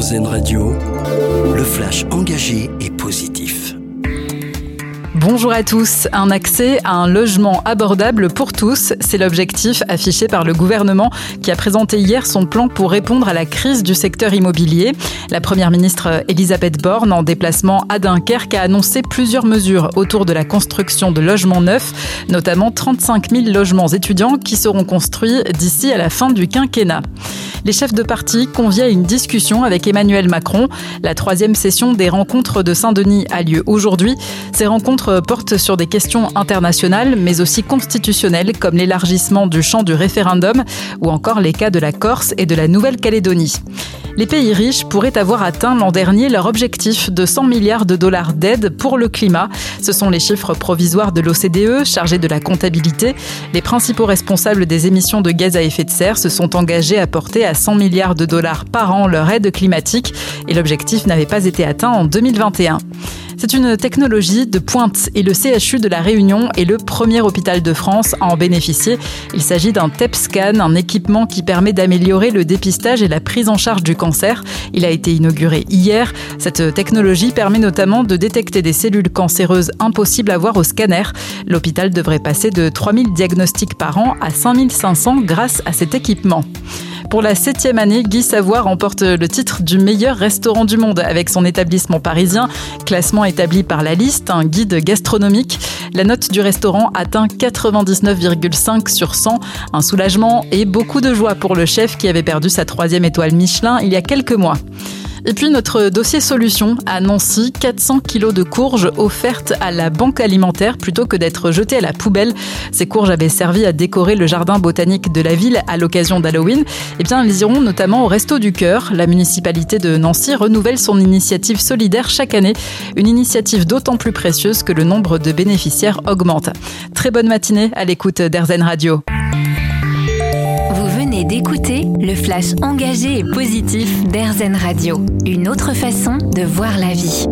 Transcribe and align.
Radio, 0.00 0.72
le 1.54 1.62
flash 1.62 2.06
engagé 2.10 2.70
et 2.80 2.88
positif. 2.88 3.74
Bonjour 5.14 5.52
à 5.52 5.62
tous. 5.62 6.08
Un 6.14 6.30
accès 6.30 6.78
à 6.84 6.94
un 6.94 7.06
logement 7.06 7.60
abordable 7.66 8.32
pour 8.32 8.54
tous, 8.54 8.94
c'est 9.00 9.18
l'objectif 9.18 9.82
affiché 9.88 10.26
par 10.26 10.44
le 10.44 10.54
gouvernement 10.54 11.10
qui 11.42 11.50
a 11.50 11.54
présenté 11.54 11.98
hier 11.98 12.24
son 12.24 12.46
plan 12.46 12.68
pour 12.68 12.90
répondre 12.90 13.28
à 13.28 13.34
la 13.34 13.44
crise 13.44 13.82
du 13.82 13.94
secteur 13.94 14.32
immobilier. 14.32 14.92
La 15.28 15.42
première 15.42 15.70
ministre 15.70 16.24
Elisabeth 16.28 16.80
Borne, 16.80 17.12
en 17.12 17.22
déplacement 17.22 17.84
à 17.90 17.98
Dunkerque, 17.98 18.54
a 18.54 18.62
annoncé 18.62 19.02
plusieurs 19.02 19.44
mesures 19.44 19.90
autour 19.96 20.24
de 20.24 20.32
la 20.32 20.46
construction 20.46 21.12
de 21.12 21.20
logements 21.20 21.60
neufs, 21.60 22.24
notamment 22.30 22.70
35 22.70 23.30
000 23.30 23.50
logements 23.50 23.88
étudiants 23.88 24.38
qui 24.38 24.56
seront 24.56 24.84
construits 24.84 25.42
d'ici 25.58 25.92
à 25.92 25.98
la 25.98 26.08
fin 26.08 26.30
du 26.30 26.48
quinquennat. 26.48 27.02
Les 27.64 27.72
chefs 27.72 27.92
de 27.92 28.02
parti 28.02 28.46
conviennent 28.46 28.86
à 28.86 28.88
une 28.88 29.02
discussion 29.02 29.64
avec 29.64 29.86
Emmanuel 29.86 30.28
Macron. 30.28 30.68
La 31.02 31.14
troisième 31.14 31.54
session 31.54 31.92
des 31.92 32.08
rencontres 32.08 32.62
de 32.62 32.72
Saint-Denis 32.72 33.26
a 33.30 33.42
lieu 33.42 33.62
aujourd'hui. 33.66 34.14
Ces 34.52 34.66
rencontres 34.66 35.20
portent 35.20 35.58
sur 35.58 35.76
des 35.76 35.86
questions 35.86 36.28
internationales, 36.36 37.16
mais 37.16 37.40
aussi 37.40 37.62
constitutionnelles, 37.62 38.56
comme 38.58 38.76
l'élargissement 38.76 39.46
du 39.46 39.62
champ 39.62 39.82
du 39.82 39.92
référendum 39.92 40.64
ou 41.00 41.10
encore 41.10 41.40
les 41.40 41.52
cas 41.52 41.70
de 41.70 41.78
la 41.78 41.92
Corse 41.92 42.32
et 42.38 42.46
de 42.46 42.54
la 42.54 42.66
Nouvelle-Calédonie. 42.66 43.54
Les 44.20 44.26
pays 44.26 44.52
riches 44.52 44.84
pourraient 44.84 45.16
avoir 45.16 45.42
atteint 45.42 45.74
l'an 45.74 45.92
dernier 45.92 46.28
leur 46.28 46.44
objectif 46.44 47.10
de 47.10 47.24
100 47.24 47.44
milliards 47.44 47.86
de 47.86 47.96
dollars 47.96 48.34
d'aide 48.34 48.68
pour 48.68 48.98
le 48.98 49.08
climat. 49.08 49.48
Ce 49.80 49.92
sont 49.92 50.10
les 50.10 50.20
chiffres 50.20 50.52
provisoires 50.52 51.12
de 51.12 51.22
l'OCDE 51.22 51.86
chargés 51.86 52.18
de 52.18 52.28
la 52.28 52.38
comptabilité. 52.38 53.14
Les 53.54 53.62
principaux 53.62 54.04
responsables 54.04 54.66
des 54.66 54.86
émissions 54.86 55.22
de 55.22 55.30
gaz 55.30 55.56
à 55.56 55.62
effet 55.62 55.84
de 55.84 55.90
serre 55.90 56.18
se 56.18 56.28
sont 56.28 56.54
engagés 56.54 56.98
à 56.98 57.06
porter 57.06 57.46
à 57.46 57.54
100 57.54 57.76
milliards 57.76 58.14
de 58.14 58.26
dollars 58.26 58.66
par 58.66 58.94
an 58.94 59.06
leur 59.06 59.30
aide 59.30 59.50
climatique 59.52 60.12
et 60.48 60.52
l'objectif 60.52 61.06
n'avait 61.06 61.24
pas 61.24 61.46
été 61.46 61.64
atteint 61.64 61.88
en 61.88 62.04
2021. 62.04 62.76
C'est 63.40 63.54
une 63.54 63.78
technologie 63.78 64.46
de 64.46 64.58
pointe 64.58 65.08
et 65.14 65.22
le 65.22 65.32
CHU 65.32 65.78
de 65.78 65.88
la 65.88 66.02
Réunion 66.02 66.50
est 66.58 66.66
le 66.66 66.76
premier 66.76 67.22
hôpital 67.22 67.62
de 67.62 67.72
France 67.72 68.14
à 68.20 68.26
en 68.26 68.36
bénéficier. 68.36 68.98
Il 69.32 69.40
s'agit 69.40 69.72
d'un 69.72 69.88
TEP 69.88 70.14
scan, 70.14 70.60
un 70.60 70.74
équipement 70.74 71.26
qui 71.26 71.42
permet 71.42 71.72
d'améliorer 71.72 72.32
le 72.32 72.44
dépistage 72.44 73.00
et 73.02 73.08
la 73.08 73.18
prise 73.18 73.48
en 73.48 73.56
charge 73.56 73.82
du 73.82 73.96
cancer. 73.96 74.44
Il 74.74 74.84
a 74.84 74.90
été 74.90 75.14
inauguré 75.14 75.64
hier. 75.70 76.12
Cette 76.38 76.74
technologie 76.74 77.30
permet 77.30 77.58
notamment 77.58 78.04
de 78.04 78.16
détecter 78.16 78.60
des 78.60 78.74
cellules 78.74 79.08
cancéreuses 79.08 79.70
impossibles 79.78 80.32
à 80.32 80.36
voir 80.36 80.58
au 80.58 80.62
scanner. 80.62 81.04
L'hôpital 81.46 81.88
devrait 81.88 82.18
passer 82.18 82.50
de 82.50 82.68
3000 82.68 83.14
diagnostics 83.14 83.78
par 83.78 83.96
an 83.96 84.16
à 84.20 84.28
5500 84.28 85.22
grâce 85.22 85.62
à 85.64 85.72
cet 85.72 85.94
équipement. 85.94 86.44
Pour 87.10 87.22
la 87.22 87.34
septième 87.34 87.80
année, 87.80 88.04
Guy 88.04 88.22
Savoie 88.22 88.60
remporte 88.60 89.02
le 89.02 89.26
titre 89.26 89.64
du 89.64 89.78
meilleur 89.78 90.16
restaurant 90.16 90.64
du 90.64 90.76
monde 90.76 91.00
avec 91.00 91.28
son 91.28 91.44
établissement 91.44 91.98
parisien, 91.98 92.48
classement 92.86 93.24
établi 93.24 93.64
par 93.64 93.82
la 93.82 93.96
liste, 93.96 94.30
un 94.30 94.44
guide 94.44 94.76
gastronomique. 94.76 95.58
La 95.92 96.04
note 96.04 96.30
du 96.30 96.40
restaurant 96.40 96.92
atteint 96.94 97.26
99,5 97.26 98.88
sur 98.94 99.16
100, 99.16 99.40
un 99.72 99.80
soulagement 99.82 100.44
et 100.52 100.64
beaucoup 100.64 101.00
de 101.00 101.12
joie 101.12 101.34
pour 101.34 101.56
le 101.56 101.66
chef 101.66 101.98
qui 101.98 102.06
avait 102.06 102.22
perdu 102.22 102.48
sa 102.48 102.64
troisième 102.64 103.04
étoile 103.04 103.32
Michelin 103.32 103.80
il 103.80 103.88
y 103.88 103.96
a 103.96 104.02
quelques 104.02 104.36
mois. 104.36 104.56
Et 105.26 105.34
puis 105.34 105.50
notre 105.50 105.90
dossier 105.90 106.20
solution 106.20 106.76
à 106.86 107.00
Nancy, 107.00 107.52
400 107.52 108.00
kilos 108.00 108.32
de 108.32 108.42
courges 108.42 108.90
offertes 108.96 109.52
à 109.60 109.70
la 109.70 109.90
banque 109.90 110.20
alimentaire 110.20 110.78
plutôt 110.78 111.06
que 111.06 111.16
d'être 111.16 111.50
jetées 111.50 111.76
à 111.76 111.80
la 111.80 111.92
poubelle. 111.92 112.32
Ces 112.72 112.86
courges 112.86 113.10
avaient 113.10 113.28
servi 113.28 113.66
à 113.66 113.72
décorer 113.72 114.16
le 114.16 114.26
jardin 114.26 114.58
botanique 114.58 115.12
de 115.12 115.20
la 115.20 115.34
ville 115.34 115.62
à 115.66 115.76
l'occasion 115.76 116.20
d'Halloween. 116.20 116.64
Eh 116.98 117.02
bien, 117.02 117.22
elles 117.22 117.40
iront 117.40 117.60
notamment 117.60 118.04
au 118.04 118.06
Resto 118.06 118.38
du 118.38 118.52
Cœur. 118.52 118.90
La 118.94 119.06
municipalité 119.06 119.78
de 119.78 119.96
Nancy 119.96 120.34
renouvelle 120.34 120.78
son 120.78 120.98
initiative 120.98 121.60
solidaire 121.60 122.08
chaque 122.08 122.34
année. 122.34 122.54
Une 122.96 123.06
initiative 123.06 123.66
d'autant 123.66 123.96
plus 123.96 124.12
précieuse 124.12 124.62
que 124.62 124.72
le 124.72 124.84
nombre 124.84 125.18
de 125.18 125.32
bénéficiaires 125.32 126.00
augmente. 126.06 126.50
Très 126.94 127.10
bonne 127.10 127.28
matinée 127.28 127.70
à 127.74 127.84
l'écoute 127.84 128.22
d'Airzen 128.22 128.62
Radio 128.62 129.02
d'écouter 131.24 131.86
le 132.00 132.14
flash 132.14 132.54
engagé 132.62 133.18
et 133.18 133.24
positif 133.24 134.04
d'Airzen 134.08 134.54
Radio. 134.54 135.00
Une 135.26 135.48
autre 135.48 135.74
façon 135.74 136.18
de 136.18 136.42
voir 136.42 136.78
la 136.78 136.92
vie. 136.92 137.26